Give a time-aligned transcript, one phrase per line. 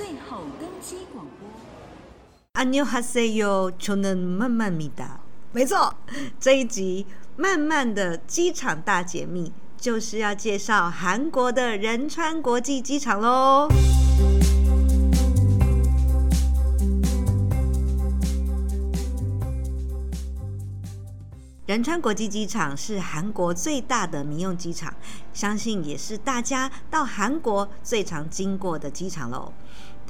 [0.00, 1.48] 最后登机广播。
[2.54, 5.20] 안녕하세요，저는만만입니다。
[5.52, 5.94] 没错，
[6.40, 13.68] 这一集漫漫的机场大解密，就是要介绍韩国的仁川国际机场喽。
[21.66, 24.94] 仁川国际机场是韩国最大的民用机场，
[25.34, 29.52] 相信也是大家到韩国最常经过的机场喽。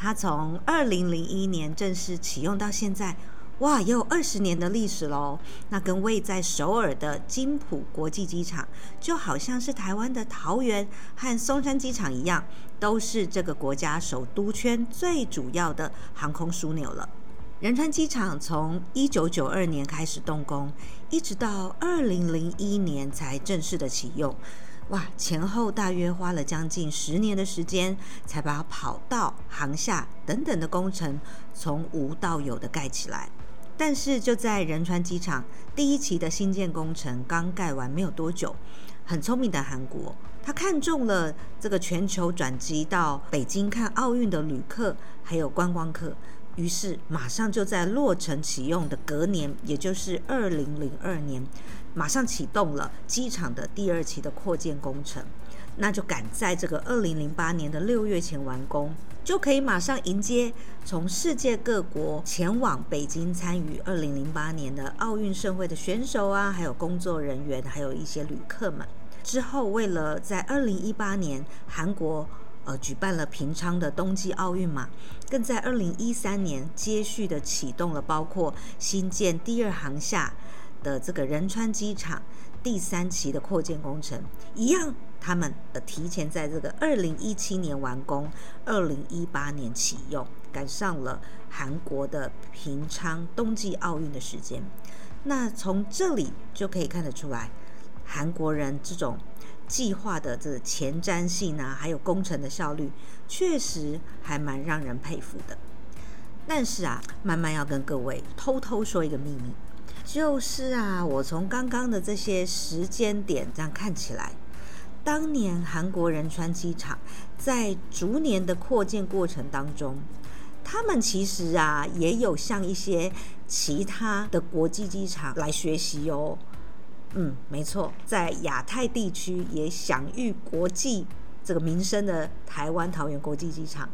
[0.01, 3.15] 它从二零零一年正式启用到现在，
[3.59, 5.37] 哇，也有二十年的历史喽。
[5.69, 8.67] 那跟位在首尔的金浦国际机场，
[8.99, 12.43] 就好像是台湾的桃园和松山机场一样，
[12.79, 17.07] 都是这个国家首都圈最主要的航空枢纽了。
[17.59, 20.73] 仁川机场从一九九二年开始动工，
[21.11, 24.35] 一直到二零零一年才正式的启用。
[24.91, 27.95] 哇，前后大约花了将近十年的时间，
[28.25, 31.17] 才把跑道、航厦等等的工程
[31.53, 33.29] 从无到有的盖起来。
[33.77, 38.53] 但是就在仁川机场第一期的新建工程刚盖完没有多久，
[39.05, 46.13] 很聪明的韩国，他看中了这个全球转机到北京看奥运的旅客还有观光客。
[46.57, 51.41] 于是，马上就在落成启用的隔年，也就是二零零二年，
[51.93, 55.23] 马上启动了机场的第二期的扩建工程。
[55.77, 60.53] 那就赶在这个二零零八年的六月前完工，就可以马上迎接
[60.83, 68.85] 从世界各国前往北京参与二零零八年的奥运盛会的选手啊，还有工作人员，还有一些旅客们。
[69.23, 72.27] 之后，为了在二零一八年韩国。
[72.63, 74.87] 呃，举办了平昌的冬季奥运嘛，
[75.31, 80.31] 更在二零一三年接续的启动了包括新建第二航厦
[80.83, 82.21] 的这个仁川机场
[82.63, 84.23] 第三期的扩建工程，
[84.55, 88.31] 一样，他们呃提前在这个二零一七年完工，
[88.65, 94.63] 二零一八年启用，赶上了韩国的平昌冬季奥运的时间。
[95.23, 97.51] 那从这里就可以看得出来，
[98.05, 99.17] 韩国人这种。
[99.67, 102.91] 计划的这前瞻性啊，还有工程的效率，
[103.25, 105.57] 确实还蛮让人佩服的。
[106.45, 109.53] 但是啊，慢慢要跟各位偷偷说一个秘密，
[110.03, 114.33] 就是啊，我从刚刚的这些时间点这样看起来，
[115.03, 116.99] 当年韩国仁川机场
[117.37, 119.97] 在逐年的扩建过程当中，
[120.63, 123.11] 他们其实啊也有向一些
[123.47, 126.37] 其他的国际机场来学习哦。
[127.13, 131.05] 嗯，没错，在亚太地区也享誉国际
[131.43, 133.89] 这个名声的台湾桃园国际机场，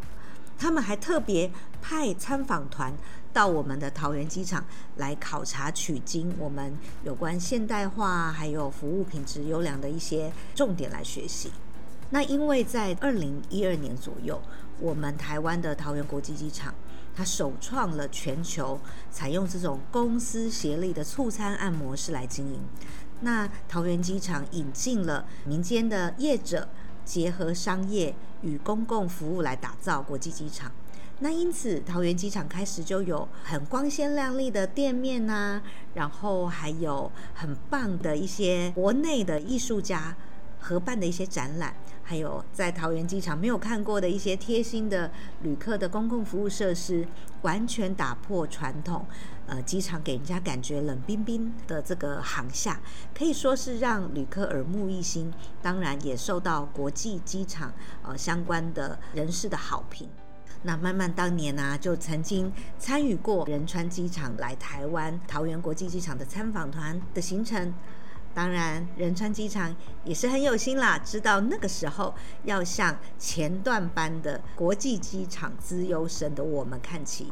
[0.58, 1.52] 他们还特别
[1.82, 2.94] 派参访团
[3.34, 4.66] 到我们的桃园机场
[4.96, 11.52] 来考察取经，我们有关现代化还有服务品质优良的一些重点来学习。
[12.10, 14.42] 那因为在二零一二年左右，
[14.80, 16.74] 我们台湾的桃园国际机场，
[17.14, 18.80] 它首创了全球
[19.12, 22.62] 采用这种公私协力的促餐案模式来经营。
[23.22, 26.70] 那桃园机场引进了民间的业者，
[27.04, 30.72] 结合商业与公共服务来打造国际机场。
[31.20, 35.62] 那因此，桃园机场开始就有很光鲜亮丽的店面呐、
[35.96, 40.16] 然后还有很棒的一些国内的艺术家
[40.60, 41.76] 合办的一些展览。
[42.04, 45.12] 还有在桃园机场没有看过的一些贴心的
[45.42, 47.06] 旅客的公共服务设施，
[47.42, 49.06] 完全打破传统。
[49.46, 52.80] 呃，机场给人家感觉冷冰冰的这个航厦，
[53.14, 55.34] 可以说是让旅客耳目一新。
[55.62, 57.74] 当然也受到国际机场
[58.04, 60.08] 呃相关的人士的好评。
[60.68, 67.74] 那慢慢当年呢、就曾经参与过仁川机场来台湾桃园国际机场的参访团的行程。
[68.34, 69.74] 当然，仁川机场
[70.04, 72.14] 也是很有心啦，知道那个时候
[72.44, 77.32] 要向前段班的国际机场资优生的我们看齐。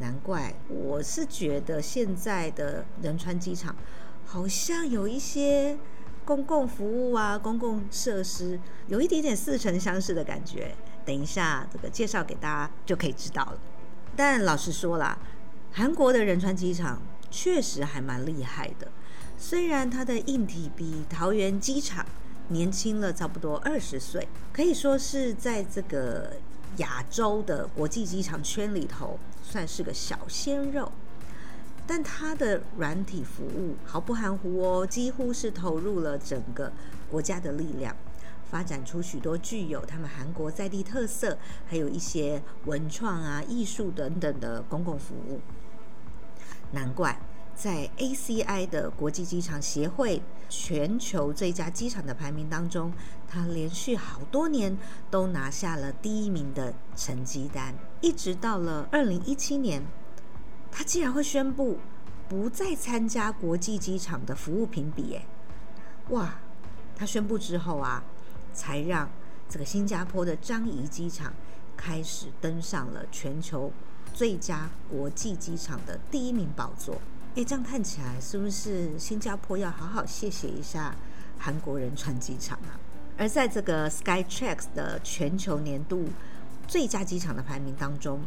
[0.00, 3.76] 难怪，我是觉得现在的仁川机场
[4.26, 5.78] 好像有一些
[6.24, 8.58] 公共服务啊、公共设施
[8.88, 10.74] 有一点点似曾相识的感觉。
[11.08, 13.58] 等一下，这个介绍给大家就可以知道了。
[14.14, 15.16] 但老实说啦，
[15.72, 17.00] 韩国的仁川机场
[17.30, 18.88] 确实还蛮厉害的。
[19.38, 22.04] 虽然它的硬体比桃园机场
[22.48, 26.36] 年轻了差不多二十岁，可以说是在这个
[26.76, 30.92] 亚洲的国际机场圈里头算是个小鲜肉，
[31.86, 36.70] 但它的软体服务毫不含糊哦，几乎是投入了整个
[37.10, 37.96] 国家的力量，
[38.50, 41.36] 发展出许多具有他们韩国在地特色，
[41.66, 45.40] 还有一些文创啊、艺术等等的公共服务，
[46.72, 47.20] 难怪。
[47.54, 52.92] 在 ACI 的国际机场协会全球最佳机场的排名当中，
[53.26, 54.78] 它连续好多年
[55.10, 59.82] 都拿下了第一名的成绩单，一直到了二零一七年，
[60.70, 61.78] 它竟然会宣布
[62.28, 65.26] 不再参加国际机场的服务评比，哎，
[66.10, 66.38] 哇！
[66.94, 68.02] 他宣布之后啊，
[68.52, 69.08] 才让
[69.48, 71.32] 这个新加坡的樟宜机场
[71.76, 73.72] 开始登上了全球
[74.12, 77.00] 最佳国际机场的第一名宝座。
[77.34, 80.94] 诶，这样看起来是不是新加坡要好好谢谢一下
[81.38, 82.78] 韩国仁川机场啊？
[83.16, 86.08] 而在这个 Skytrax 的全球年度
[86.66, 88.20] 最佳机场的排名当中，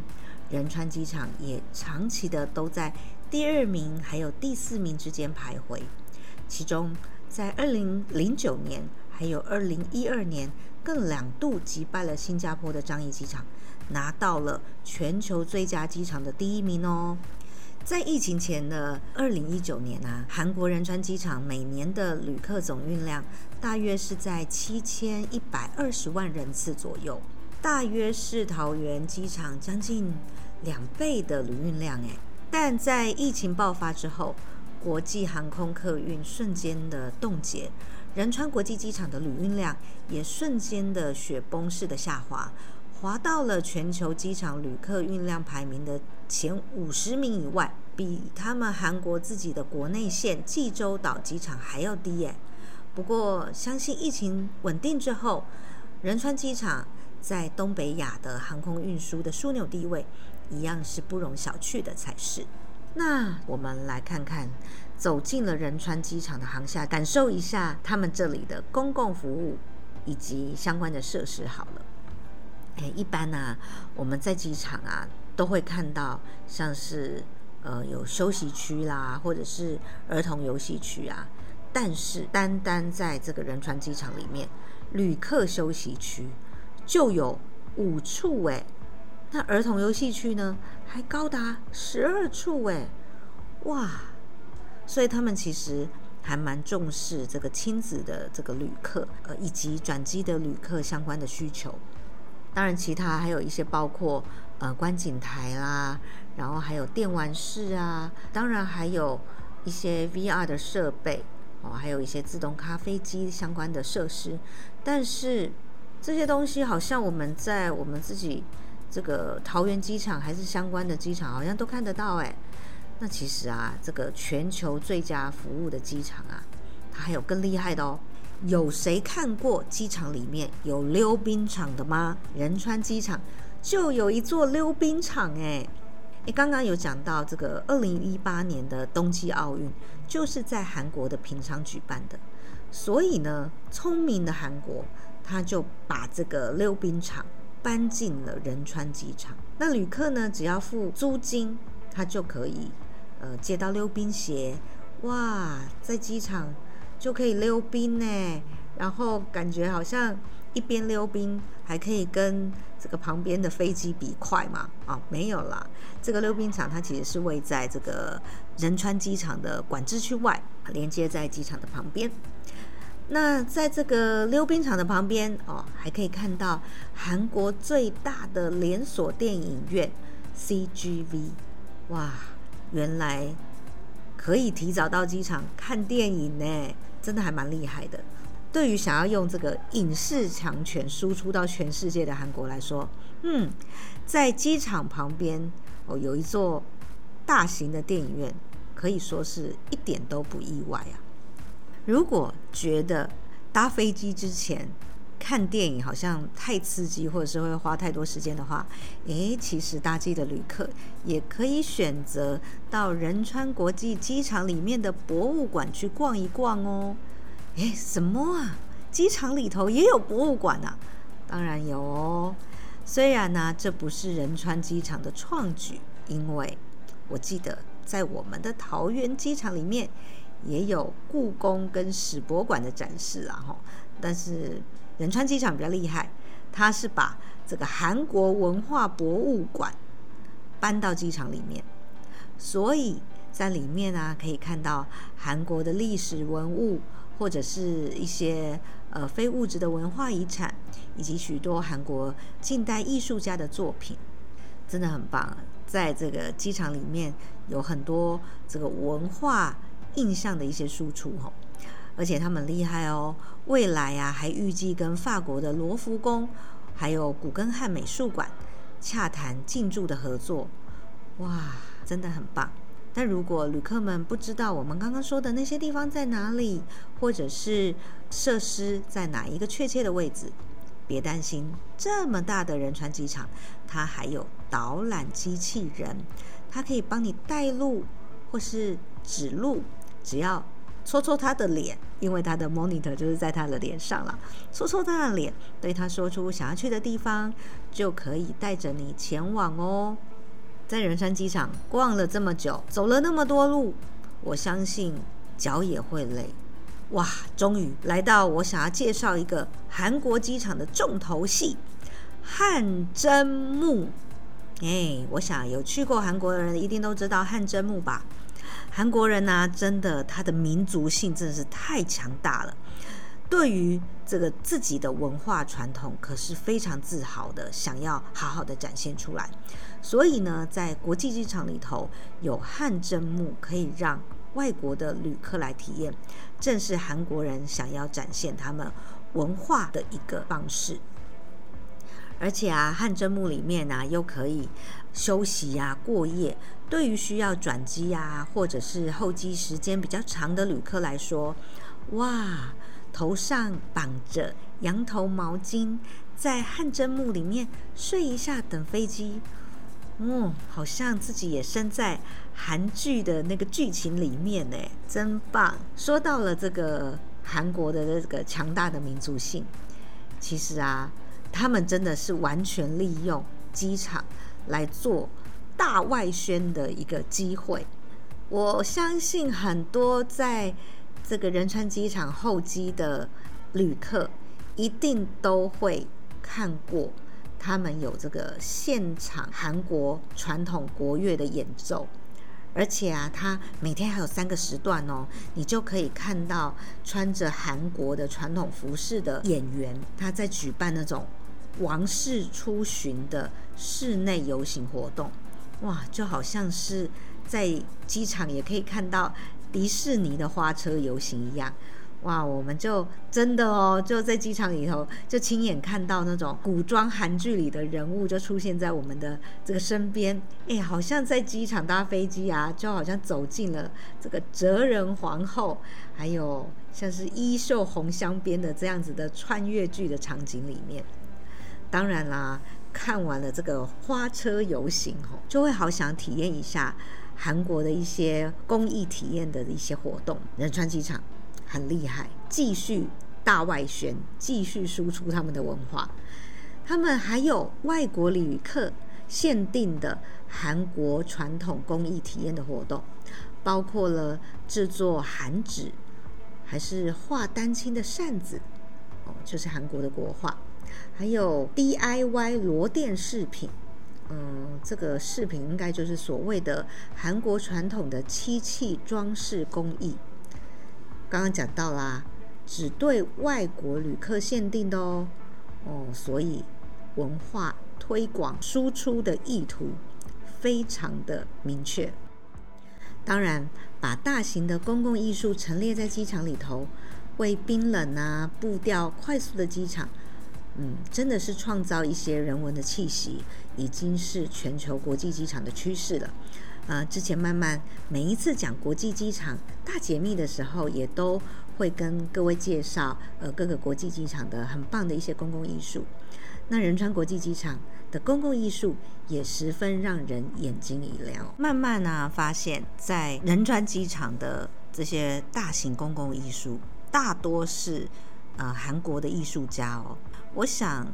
[0.50, 2.92] 仁川机场也长期的都在
[3.30, 5.80] 第二名还有第四名之间徘徊，
[6.48, 6.94] 其中。
[7.28, 8.86] 在二零零九年，
[9.22, 10.50] 还有二零一二年，
[10.82, 13.44] 更两度击败了新加坡的樟宜机场，
[13.90, 17.16] 拿到了全球最佳机场的第一名哦。
[17.84, 23.22] 在疫情前的二零一九年啊，韩国仁川机场每年的旅客总运量
[23.60, 27.22] 大约是在七千一百二十万人次左右，
[27.60, 30.12] 大约是桃园机场将近
[30.64, 32.18] 两倍的旅运量诶。
[32.50, 34.34] 但在疫情爆发之后，
[34.82, 37.70] 国际航空客运瞬间的冻结，
[38.14, 39.74] 仁川国际机场的旅运量
[40.10, 42.52] 也瞬间的雪崩式的下滑，
[43.00, 45.98] 滑到了全球机场旅客运量排名的
[46.28, 52.34] 前五十名以外，比他们韩国自己的国内线济州岛机场还要低耶。
[52.94, 55.44] 不过，相信疫情稳定之后，
[56.02, 56.86] 仁川机场
[57.22, 60.04] 在东北亚的航空运输的枢纽地位，
[60.50, 62.44] 一样是不容小觑的才是。
[62.94, 64.50] 那我们来看看，
[64.98, 69.56] 走进了仁川机场的航厦，感受一下他们这里的公共服务
[70.04, 71.46] 以及相关的设施。
[71.46, 71.82] 好了，
[72.76, 73.56] 诶，一般呢、
[73.94, 77.24] 我们在机场啊都会看到像是
[77.62, 79.78] 呃有休息区啦，或者是
[80.08, 81.26] 儿童游戏区啊。
[81.72, 84.46] 但是单单在这个仁川机场里面，
[84.90, 86.28] 旅客休息区
[86.84, 87.38] 就有
[87.76, 88.66] 五处诶。
[89.34, 92.86] 那儿童游戏区呢，还高达十二处哎，
[93.64, 93.88] 哇！
[94.84, 95.88] 所以他们其实
[96.20, 101.74] 还蛮重视这个亲子的这个旅客，呃，以及转机的旅客相关的需求。
[102.52, 104.22] 当然，其他还有一些包括
[104.58, 105.98] 呃观景台啦，
[106.36, 109.18] 然后还有电玩室啊，当然还有
[109.64, 111.24] 一些 VR 的设备
[111.62, 114.38] 哦，还有一些自动咖啡机相关的设施。
[114.84, 115.50] 但是
[116.02, 118.44] 这些东西好像我们在我们自己。
[118.92, 122.36] 这个桃园机场还是相关的机场，好像都看得到哎。
[122.98, 126.44] 那其实啊，这个全球最佳服务的机场啊，
[126.92, 127.98] 它还有更厉害的哦。
[128.44, 132.18] 有谁看过机场里面有溜冰场的吗？
[132.36, 133.18] 仁川机场
[133.62, 135.66] 就有一座溜冰场哎。
[136.26, 139.68] 诶，刚刚有讲到这个二零一八年的冬季奥运
[140.06, 142.18] 就是在韩国的平昌举办的，
[142.70, 144.84] 所以呢，聪明的韩国
[145.24, 147.24] 他就把这个溜冰场。
[147.62, 151.56] 搬进了仁川机场，那旅客呢，只要付租金，
[151.92, 152.70] 他就可以
[153.20, 154.56] 呃借到溜冰鞋，
[155.02, 156.52] 哇，在机场
[156.98, 158.42] 就可以溜冰呢，
[158.76, 160.18] 然后感觉好像
[160.54, 164.68] 一边溜冰还可以跟这个旁边的飞机比快嘛？
[164.86, 165.64] 啊、哦，没有啦，
[166.02, 168.20] 这个溜冰场它其实是位在这个
[168.58, 170.42] 仁川机场的管制区外，
[170.72, 172.10] 连接在机场的旁边。
[173.12, 176.62] 那在这个溜冰场的旁边哦，还可以看到
[176.94, 179.90] 韩国最大的连锁电影院
[180.34, 181.28] CGV，
[181.88, 182.10] 哇，
[182.72, 183.34] 原来
[184.16, 188.00] 可以提早到机场看电影呢，真的还蛮厉害的。
[188.50, 192.88] 对于想要用这个影视强权输出到全世界的韩国来说，
[193.24, 193.50] 嗯，
[194.06, 195.52] 在机场旁边
[195.84, 196.62] 哦有一座
[197.26, 198.34] 大型的电影院，
[198.74, 201.01] 可以说是一点都不意外啊。
[201.86, 203.10] 如果觉得
[203.52, 204.68] 搭飞机之前
[205.18, 208.66] 看电影好像太刺激，或者是会花太多时间的话，
[209.06, 210.68] 诶，其实搭机的旅客
[211.04, 216.96] 也可以选择到仁川国际机场里面的博物馆去逛一逛哦。
[217.56, 218.56] 诶，什么啊？
[218.90, 220.78] 机场里头也有博物馆啊？
[221.26, 222.34] 当然有哦。
[222.84, 226.58] 虽然呢，这不是仁川机场的创举，因为
[227.08, 229.88] 我记得在我们的桃园机场里面。
[230.44, 233.56] 也有故宫跟史博馆的展示啊，哈，
[234.00, 234.60] 但是
[234.98, 236.10] 仁川机场比较厉害，
[236.50, 239.74] 它是把这个韩国文化博物馆
[240.60, 241.62] 搬到机场里面，
[242.36, 246.80] 所以在里面啊可以看到韩国的历史文物，
[247.18, 250.54] 或者是一些呃非物质的文化遗产，
[250.96, 253.96] 以及许多韩国近代艺术家的作品，
[254.68, 255.36] 真的很棒。
[255.66, 257.14] 在这个机场里面
[257.48, 259.56] 有很多这个文化
[259.94, 261.32] 印象的一些输出哦，
[261.96, 263.14] 而且他们厉害哦，
[263.46, 266.28] 未来啊还预计跟法国的罗浮宫
[266.74, 268.30] 还有古根汉美术馆
[268.80, 270.48] 洽谈进驻的合作，
[271.18, 272.50] 哇，真的很棒。
[272.94, 276.62] 但如果旅客们不知道我们刚刚说的那些地方在哪里，
[277.00, 277.74] 或者是
[278.10, 280.30] 设施在哪一个确切的位置，
[280.86, 283.28] 别担心，这么大的仁川机场，
[283.66, 285.96] 它还有导览机器人，
[286.50, 287.84] 它可以帮你带路
[288.30, 289.62] 或是指路，
[290.02, 290.42] 只要
[290.84, 294.18] 戳戳他的脸，因为他的 monitor 就是在他的脸上了，
[294.52, 297.32] 戳戳他的脸，对他说出想要去的地方，
[297.70, 299.96] 就可以带着你前往哦。
[300.66, 303.74] 在仁川机场逛了这么久，走了那么多路，
[304.22, 304.94] 我相信
[305.36, 306.30] 脚也会累。
[306.90, 307.06] 哇，
[307.36, 311.56] 终于来到我想要介绍一个韩国机场的重头戏——
[312.22, 313.88] 汗蒸幕。
[314.60, 318.04] 哎，我想有去过韩国的人一定都知道汗蒸幕吧？
[318.74, 322.56] 韩国人呢、真的他的民族性真的是太强大了。
[323.28, 329.30] 对于这个自己的文化传统，可是非常自豪的，想要好好的展现出来。
[329.82, 331.90] 所以呢，在国际机场里头
[332.22, 334.00] 有汗蒸幕，可以让
[334.34, 335.92] 外国的旅客来体验，
[336.40, 338.72] 正是韩国人想要展现他们
[339.12, 340.80] 文化的一个方式。
[342.18, 344.48] 而且啊，汗蒸幕里面啊，又可以
[344.94, 346.38] 休息呀、过夜。
[346.72, 351.36] 对于需要转机啊，或者是候机时间比较长的旅客来说，
[351.90, 352.54] 哇！
[352.94, 355.76] 头上绑着羊头毛巾，
[356.16, 359.20] 在汗蒸幕里面睡一下，等飞机。
[359.98, 362.00] 嗯，好像自己也身在
[362.34, 364.56] 韩剧的那个剧情里面呢，
[364.88, 365.54] 真棒！
[365.76, 369.44] 说到了这个韩国的这个强大的民族性，
[370.18, 370.90] 其实啊，
[371.30, 374.02] 他们真的是完全利用机场
[374.46, 375.06] 来做
[375.56, 377.66] 大外宣的一个机会。
[378.28, 380.54] 我相信很多在。
[381.04, 383.06] 这个仁川机场候机的
[383.54, 384.08] 旅客
[384.54, 385.86] 一定都会
[386.22, 386.90] 看过，
[387.40, 391.88] 他们有这个现场韩国传统国乐的演奏，
[392.54, 396.54] 而且啊，他每天还有三个时段哦，你就可以看到
[396.84, 401.04] 穿着韩国的传统服饰的演员，他在举办那种
[401.58, 405.10] 王室出巡的室内游行活动，
[405.62, 406.88] 哇，就好像是
[407.26, 409.12] 在机场也可以看到。
[409.52, 411.52] 迪士尼的花车游行一样，
[412.04, 412.24] 哇！
[412.24, 425.60] 我们就真的哦，就在机场里头，就亲眼看到那种古装韩剧里的人物就出现在我们的这个身边，哎，好像在机场搭飞机啊，就好像走进了这个哲仁皇后，
[425.94, 430.82] 还有像是衣袖红镶边的这样子的穿越剧的场景里面。
[431.70, 432.40] 当然啦，
[432.72, 436.74] 看完了这个花车游行哦，就会好想体验一下。
[437.14, 441.00] 韩国的一些公益体验的一些活动，仁川机场
[441.46, 442.88] 很厉害，继续
[443.22, 445.88] 大外宣，继续输出他们的文化。
[446.64, 448.72] 他们还有外国旅客
[449.06, 452.82] 限定的韩国传统工艺体验的活动，
[453.44, 455.70] 包括了制作韩纸，
[456.44, 458.40] 还是画丹青的扇子，
[459.04, 460.38] 哦，就是韩国的国画，
[460.94, 463.48] 还有 DIY 螺鈿饰品。
[464.10, 469.96] 嗯，这个饰品应该就是所谓的韩国传统的漆器装饰工艺。
[471.08, 472.04] 刚刚讲到啦，
[472.46, 475.08] 只对外国旅客限定的哦。
[475.64, 476.44] 哦，所以
[476.96, 479.70] 文化推广输出的意图
[480.40, 481.92] 非常的明确。
[483.04, 483.48] 当然，
[483.80, 486.66] 把大型的公共艺术陈列在机场里头，
[487.16, 489.88] 为冰冷啊、步调快速的机场。
[490.58, 493.24] 嗯，真的是创造一些人文的气息，
[493.56, 496.10] 已经是全球国际机场的趋势了。
[496.66, 501.20] 呃，之前慢慢每一次讲国际机场大解密的时候，也都
[501.58, 505.84] 会跟各位介绍呃各个国际机场的很棒的一些公共艺术。
[506.48, 507.58] 那仁川国际机场
[507.90, 508.76] 的公共艺术
[509.08, 511.34] 也十分让人眼睛一亮。
[511.36, 517.88] 慢慢呢、发现，在仁川机场的这些大型公共艺术，大多是
[518.36, 519.96] 呃韩国的艺术家哦。
[520.34, 520.86] 我想，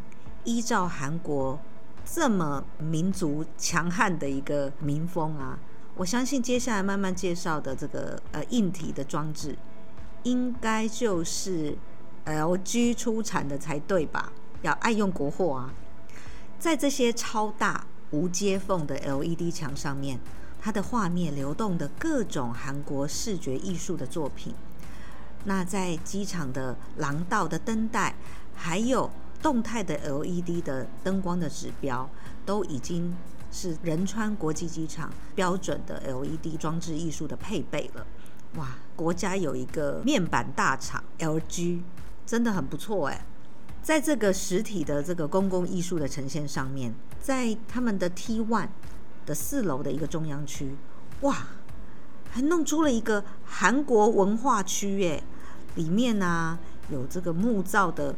[0.42, 1.60] 依照韩国
[2.04, 5.56] 这么民族强悍的一个民风啊，
[5.94, 9.56] 我相信接下来慢慢介绍的这个呃硬体的装置，
[10.24, 11.78] 应该就是
[12.24, 14.32] LG 出产的才对吧？
[14.62, 15.72] 要爱用国货啊！
[16.58, 20.18] 在这些超大无接缝的 LED 墙上面，
[20.60, 24.52] 它的画面流动的各种韩国视觉艺术的作品。
[25.44, 28.16] 那在机场的廊道的灯带，
[28.56, 29.08] 还有
[29.42, 32.08] 动态的 LED 的灯光的指标
[32.44, 33.16] 都已经
[33.50, 38.06] 是仁川国际机场标准的 LED 装置艺术的配备了。
[38.56, 41.82] 哇，国家有一个面板大厂 LG，
[42.26, 43.26] 真的很不错哎。
[43.82, 48.68] 在这个实体的这个公共艺术的呈现上面，在他们的 T1
[49.24, 50.76] 的四楼的一个中央区，
[51.20, 51.46] 哇，
[52.30, 55.22] 还弄出了一个韩国文化区耶，
[55.76, 56.58] 里面呢、啊、
[56.90, 58.14] 有这个木造的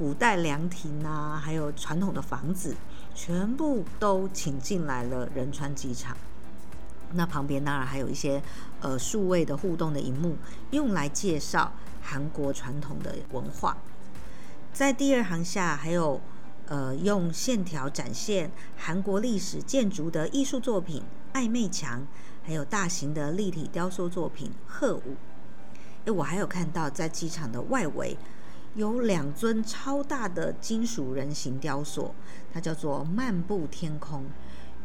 [0.00, 2.74] 古代凉亭啊，还有传统的房子，
[3.14, 6.16] 全部都请进来了仁川机场。
[7.12, 8.42] 那旁边当然还有一些
[8.80, 10.38] 呃数位的互动的荧幕，
[10.70, 13.76] 用来介绍韩国传统的文化。
[14.72, 16.18] 在第二行下还有
[16.64, 21.02] 呃用线条展现韩国历史建筑的艺术作品
[21.34, 22.06] 暧昧墙，
[22.42, 25.16] 还有大型的立体雕塑作品鹤舞。
[26.06, 28.16] 诶，我还有看到在机场的外围
[28.74, 32.14] 有两尊超大的金属人形雕塑，
[32.52, 34.24] 它叫做漫步天空。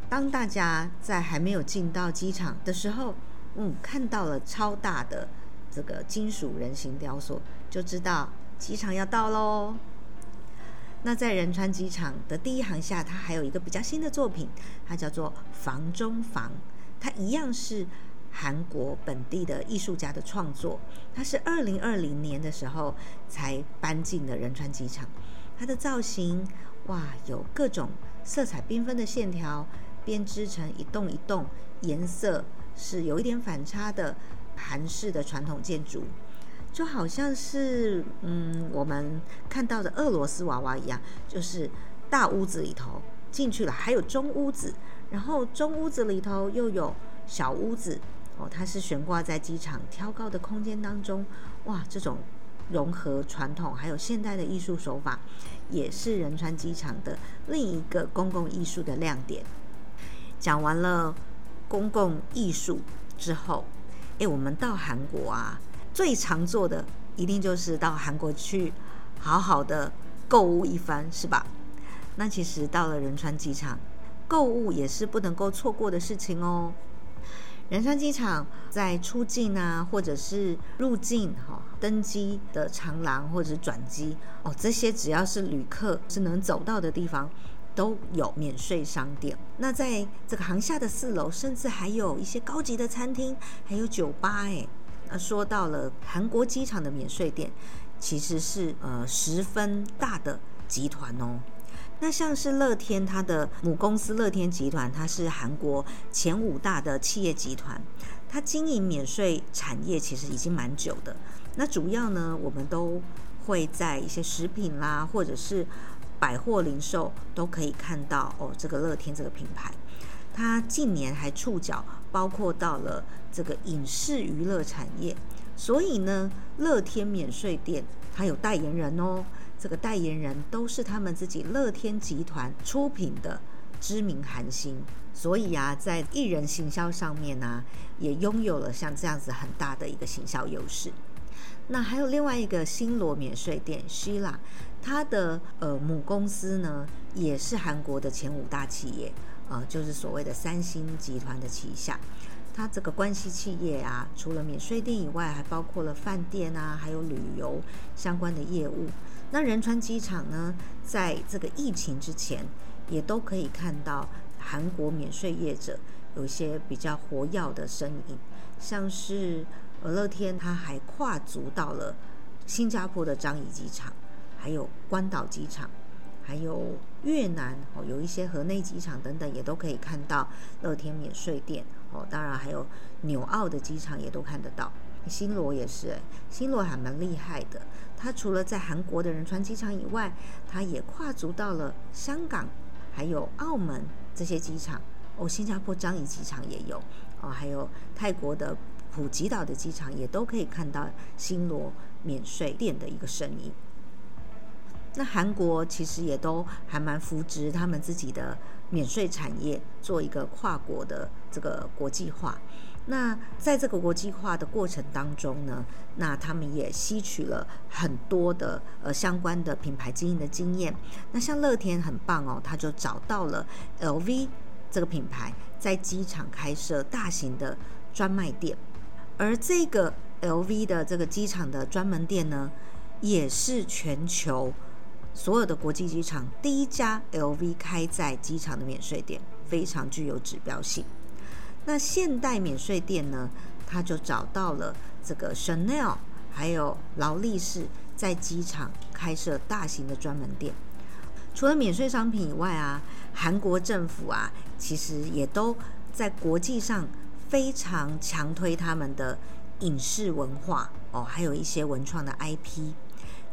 [0.10, 3.16] 当大家在还没有进到机场的时候，
[3.56, 5.28] 嗯，看到了超大的
[5.72, 8.30] 这个金属人形雕塑，就知道。
[8.58, 9.76] 机场要到喽！
[11.04, 14.48] 那在仁川机场的第一航厦，它还有一个比较新的作品，
[14.88, 16.54] 它叫做“房中房”。
[16.98, 17.86] 它一样是
[18.38, 20.78] 韩国本地的艺术家的创作。
[21.14, 22.94] 它是二零二零年的时候
[23.30, 25.08] 才搬进的仁川机场。
[25.58, 26.46] 它的造型
[26.88, 27.90] 哇，有各种
[28.26, 29.66] 色彩缤纷的线条，
[30.04, 31.46] 编织成一栋一栋，
[31.82, 32.44] 颜色
[32.76, 34.14] 是有一点反差的
[34.58, 36.04] 韩式的传统建筑。
[36.74, 41.70] 就好像是嗯，我们看到的俄罗斯娃娃一样，就是
[42.10, 43.02] 大屋子里头
[43.32, 44.74] 进去了，还有中屋子，
[45.10, 46.94] 然后中屋子里头又有
[47.26, 47.98] 小屋子
[48.38, 51.26] 哦，它是悬挂在机场挑高的空间当中，
[51.66, 52.18] 哇，这种
[52.72, 55.20] 融合传统还有现代的艺术手法，
[55.70, 59.44] 也是仁川机场的另一个公共艺术的亮点。
[60.40, 61.16] 讲完了
[61.68, 62.82] 公共艺术
[63.18, 63.66] 之后，
[64.20, 65.60] 诶，我们到韩国啊。
[65.94, 66.84] 最常做的
[67.16, 68.74] 一定就是到韩国去
[69.18, 69.90] 好好的
[70.28, 71.48] 购物一番，是吧？
[72.18, 73.80] 那其实到了仁川机场，
[74.28, 76.74] 购物也是不能够错过的事情哦。
[77.70, 87.28] 仁川机场在出境啊，或者是入境哈、登机的长廊或者是转机哦，这些只要是旅客是能走到的地方，
[87.74, 89.36] 都有免税商店。
[89.58, 94.70] 那在这个航厦的四楼，甚至还有一些高级的餐厅，还有酒吧诶。
[95.10, 97.52] 那说到了韩国机场的免税店，
[98.00, 101.40] 其实是呃十分大的集团哦。
[102.00, 107.82] 那像是乐天，它的母公司乐天集团，它是韩国前五大的企业集团，
[108.30, 111.16] 它经营免税产业其实已经蛮久的。
[111.56, 113.02] 那主要呢，我们都
[113.46, 115.66] 会在一些食品啦，或者是
[116.20, 119.72] 百货零售都可以看到哦，这个乐天这个品牌。
[120.34, 125.16] 它近年还触角包括到了这个影视娱乐产业，
[125.56, 129.24] 所以呢，乐天免税店它有代言人哦，
[129.60, 133.40] 这个代言人都是他们自己乐天集团出品的
[133.80, 134.78] 知名韩星，
[135.14, 137.64] 所以啊，在艺人行销上面呢、
[138.00, 140.92] 也拥有了像这样子很大的一个行销优势。
[141.68, 144.36] 那还有另外一个新罗免税店 Shilla，
[144.82, 149.12] 它的呃母公司呢，也是韩国的前五大企业。
[149.48, 152.00] 呃，就是所谓的三星集团的旗下，
[152.52, 157.62] 它这个关系企业啊，除了免税店以外，还包括了饭店啊，还有旅游
[157.96, 158.88] 相关的业务。
[159.32, 162.46] 那仁川机场呢，在这个疫情之前，
[162.90, 164.08] 也都可以看到
[164.40, 165.78] 韩国免税业者
[166.16, 168.18] 有一些比较活跃的身影，
[168.60, 169.46] 像是
[169.84, 171.96] 乐天，它还跨足到了
[172.46, 173.92] 新加坡的樟宜机场，
[174.38, 175.70] 还有关岛机场。
[176.28, 180.28] 还有越南哦，有一些河内机场等等，也都可以看到
[180.64, 182.04] 乐天免税店哦。
[182.10, 182.66] 当然还有
[183.02, 184.72] 纽澳的机场也都看得到。
[185.08, 185.98] 新罗也是，
[186.30, 187.62] 新罗还蛮厉害的。
[187.98, 190.14] 它除了在韩国的仁川机场以外，
[190.48, 192.48] 它也跨足到了香港，
[192.94, 194.82] 还有澳门这些机场
[195.18, 195.28] 哦。
[195.28, 196.78] 新加坡樟宜机场也有
[197.22, 198.56] 哦，还有泰国的
[198.92, 201.72] 普吉岛的机场也都可以看到新罗
[202.04, 203.52] 免税店的一个身影。
[204.98, 208.38] 那韩国其实也都还蛮扶植他们自己的
[208.70, 212.38] 免税产业，做一个跨国的这个国际化。
[212.88, 220.76] 那在这个国际化的过程当中呢，那他们也吸取了很多的呃相关的品牌经营的经验。
[221.12, 223.46] 那像乐天很棒哦，他就找到了
[223.82, 224.30] LV
[224.70, 227.58] 这个品牌，在机场开设大型的
[227.92, 228.56] 专卖店，
[229.18, 232.52] 而这个 LV 的这个机场的专门店呢，
[233.02, 234.54] 也是全球。
[235.14, 240.84] 所有的国际机场第一家 LV 开在机场的免税店，非常具有指标性。
[241.66, 243.30] 那现代免税店呢，
[243.66, 245.96] 他就找到了这个 Chanel
[246.32, 250.54] 还有劳力士在机场开设大型的专门店。
[251.34, 252.82] 除了免税商品以外啊，
[253.14, 255.56] 韩国政府啊，其实也都
[255.94, 256.88] 在国际上
[257.28, 259.18] 非常强推他们的
[259.60, 262.74] 影视文化哦，还有一些文创的 IP。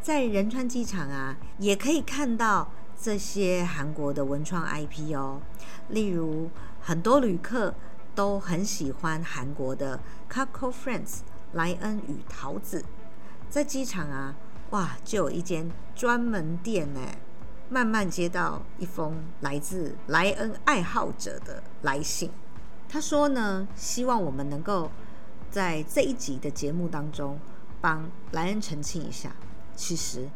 [0.03, 5.40] 在仁川机场啊，也可以看到这些韩国的文创 IP 哦，
[5.88, 7.73] 例如很多旅客
[8.14, 11.20] 都很喜欢韩国的 Kakaó Friends
[11.53, 12.85] 莱恩与桃子，
[13.51, 14.35] 在机场啊，
[14.70, 17.01] 哇，就有一间专门店呢。
[17.68, 22.31] 慢慢接到一封来自莱恩爱好者的来信，
[22.87, 24.90] 他说呢，希望我们能够
[25.51, 27.38] 在这一集的节目当中
[27.81, 29.35] 帮莱恩澄清一下，
[29.75, 30.29] 其实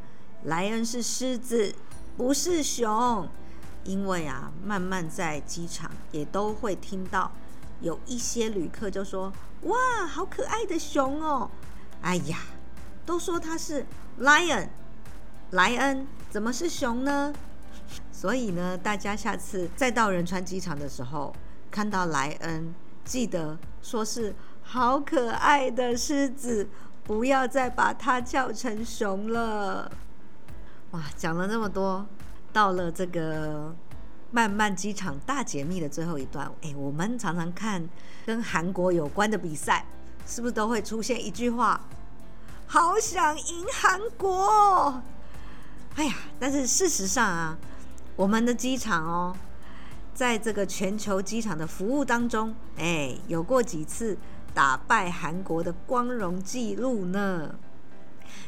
[0.45, 1.75] 莱恩是狮子，
[2.17, 3.29] 不是熊，
[3.85, 7.31] 因为啊，慢慢在机场也都会听到
[7.81, 11.51] 有一些旅客就说：“哇，好可爱的熊哦！”
[12.03, 12.39] 哎呀，
[13.05, 13.85] 都说它是
[14.21, 14.69] lion，
[15.51, 16.07] 莱恩。
[16.29, 17.33] 怎么是熊呢？
[18.13, 21.35] 所以呢，大家下次再到仁川机场的时候，
[21.71, 26.69] 看到莱恩，记得说是好可爱的狮子，
[27.05, 29.91] 不要再把它叫成熊了。
[30.91, 32.05] 哇，讲了那么多，
[32.53, 33.75] 到了这个
[34.31, 37.89] 漫漫机场大解密的最后一段，哎，我们常常看
[38.25, 39.87] 跟韩国有关的比赛，
[40.27, 41.81] 是不是都会出现一句话？
[42.67, 45.03] 好想赢韩国。
[45.95, 47.57] 哎呀，但是事实上啊，
[48.17, 49.37] 我们的机场哦，
[50.13, 54.19] 在这个全球机场的服务当中，哎，有过几次
[54.53, 57.55] 打败韩国的光荣记录呢。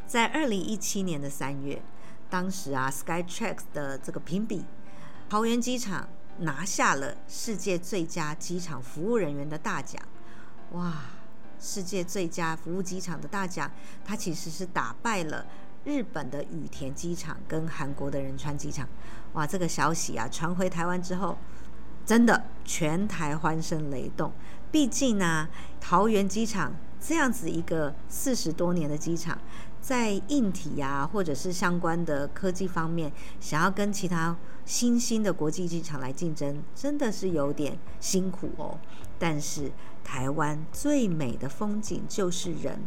[0.06, 1.80] 在二零一七年的三月，
[2.28, 4.64] 当时啊，Skytrax 的这个评比，
[5.28, 10.00] 桃园机场拿下了世界最佳机场服务人员的大奖。
[10.72, 11.02] 哇，
[11.60, 13.70] 世界最佳服务机场的大奖，
[14.06, 15.44] 它其实是打败了。
[15.84, 18.88] 日本的羽田机场跟韩国的仁川机场，
[19.34, 21.36] 哇，这个消息啊传回台湾之后，
[22.06, 24.32] 真的全台欢声雷动。
[24.70, 29.38] 毕竟呢、桃园机场这样子一个四十多年的机场，
[29.80, 38.78] 在硬体啊或者是相关的科技方面，想要跟其他新兴的国际机场来竞争，真的是有点辛苦哦。
[39.18, 39.72] 但是
[40.04, 42.80] 台湾最美的风景就是人，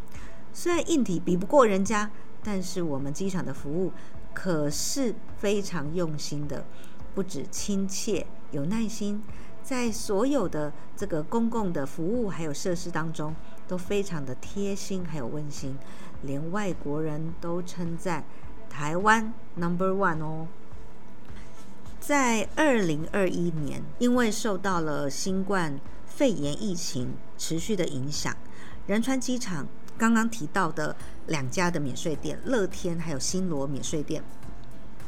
[0.54, 2.12] 虽然硬体比不过人家。
[2.44, 3.92] 但是我们机场的服务
[4.34, 6.66] 可是非常用心的，
[7.14, 9.22] 不止亲切有耐心，
[9.62, 13.36] 在所有的这个公共的服务还有设施当中
[13.68, 15.78] 都非常的贴心还有温馨，
[16.22, 18.24] 连外国人都称赞
[18.70, 20.48] 台湾 Number One 哦。
[22.00, 28.36] 在二零二一年，因为受到了新冠肺炎疫情持续的影响，
[28.88, 29.68] 仁川机场。
[29.98, 30.96] 刚刚提到的
[31.28, 34.24] 两家的免税店，乐天还有新罗免税店，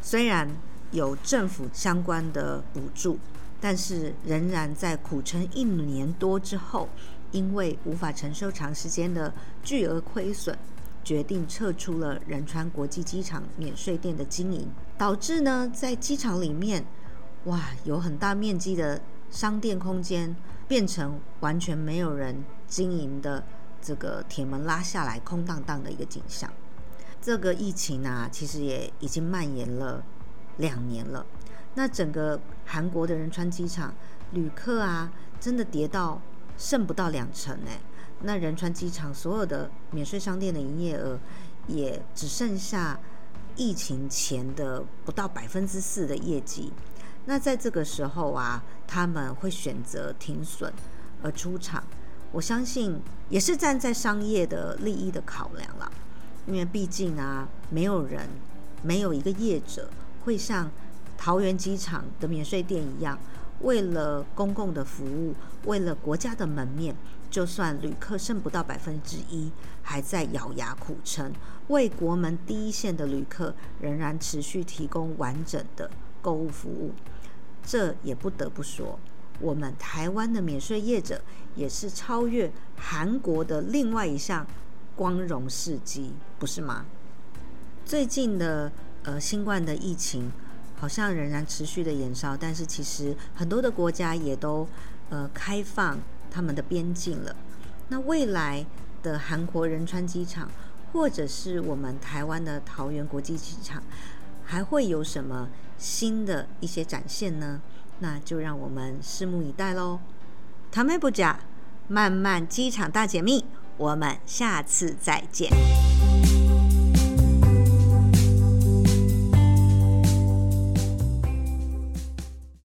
[0.03, 0.47] 虽然
[0.91, 3.17] 有政府相关的补助，
[3.59, 6.89] 但是仍然在苦撑一年多之后，
[7.33, 10.57] 因为无法承受长时间的巨额亏损，
[11.03, 16.85] 决定撤出了仁川国际机场免税店的经营，导致呢在机场里面，
[17.43, 20.33] 哇，有很大面积的商店空间
[20.65, 23.43] 变成完全没有人经营的。
[23.85, 26.49] 这个铁门拉下来，空荡荡的一个景象。
[27.21, 30.01] 这个疫情啊，其实也已经蔓延了
[30.55, 31.25] 两年了。
[31.75, 33.93] 那整个韩国的仁川机场
[34.31, 36.21] 旅客啊，真的跌到
[36.57, 37.79] 剩不到两成哎。
[38.21, 41.19] 那仁川机场所有的免税商店的营业额，
[41.67, 42.99] 也只剩下
[43.55, 46.71] 疫情前的不到百分之四的业绩。
[47.25, 50.71] 那在这个时候啊，他们会选择停损
[51.21, 51.83] 而出场。
[52.31, 55.91] 我相信也是站在商业的利益的考量了，
[56.47, 58.27] 因为毕竟啊，没有人，
[58.81, 59.89] 没有一个业者
[60.23, 60.71] 会像
[61.17, 63.19] 桃园机场的免税店一样，
[63.63, 65.33] 为了公共的服务，
[65.65, 66.95] 为了国家的门面，
[67.31, 71.33] 就算旅客剩不到百分之一，还在咬牙苦撑，
[71.69, 75.89] 为国门第一线的旅客仍然持续提供完整的
[76.21, 76.91] 购物服务，
[77.65, 78.99] 这也不得不说。
[79.39, 81.21] 我们台湾的免税业者
[81.55, 84.45] 也是超越韩国的另外一项
[84.95, 86.85] 光荣事迹，不是吗？
[87.83, 88.71] 最近的
[89.03, 90.31] 呃新冠的疫情
[90.83, 94.67] 好像仍然持续的延烧，但是其实很多的国家也都
[95.09, 95.97] 呃开放
[96.29, 97.33] 他们的边境了。
[97.87, 98.65] 那未来
[99.01, 100.51] 的韩国仁川机场，
[100.91, 103.81] 或者是我们台湾的桃园国际机场，
[104.43, 107.61] 还会有什么新的一些展现呢？
[107.99, 110.01] 那就让我们拭目以待喽。
[110.69, 111.39] 他们不假，
[111.87, 113.45] 漫漫机场大解密，
[113.77, 115.49] 我们下次再见。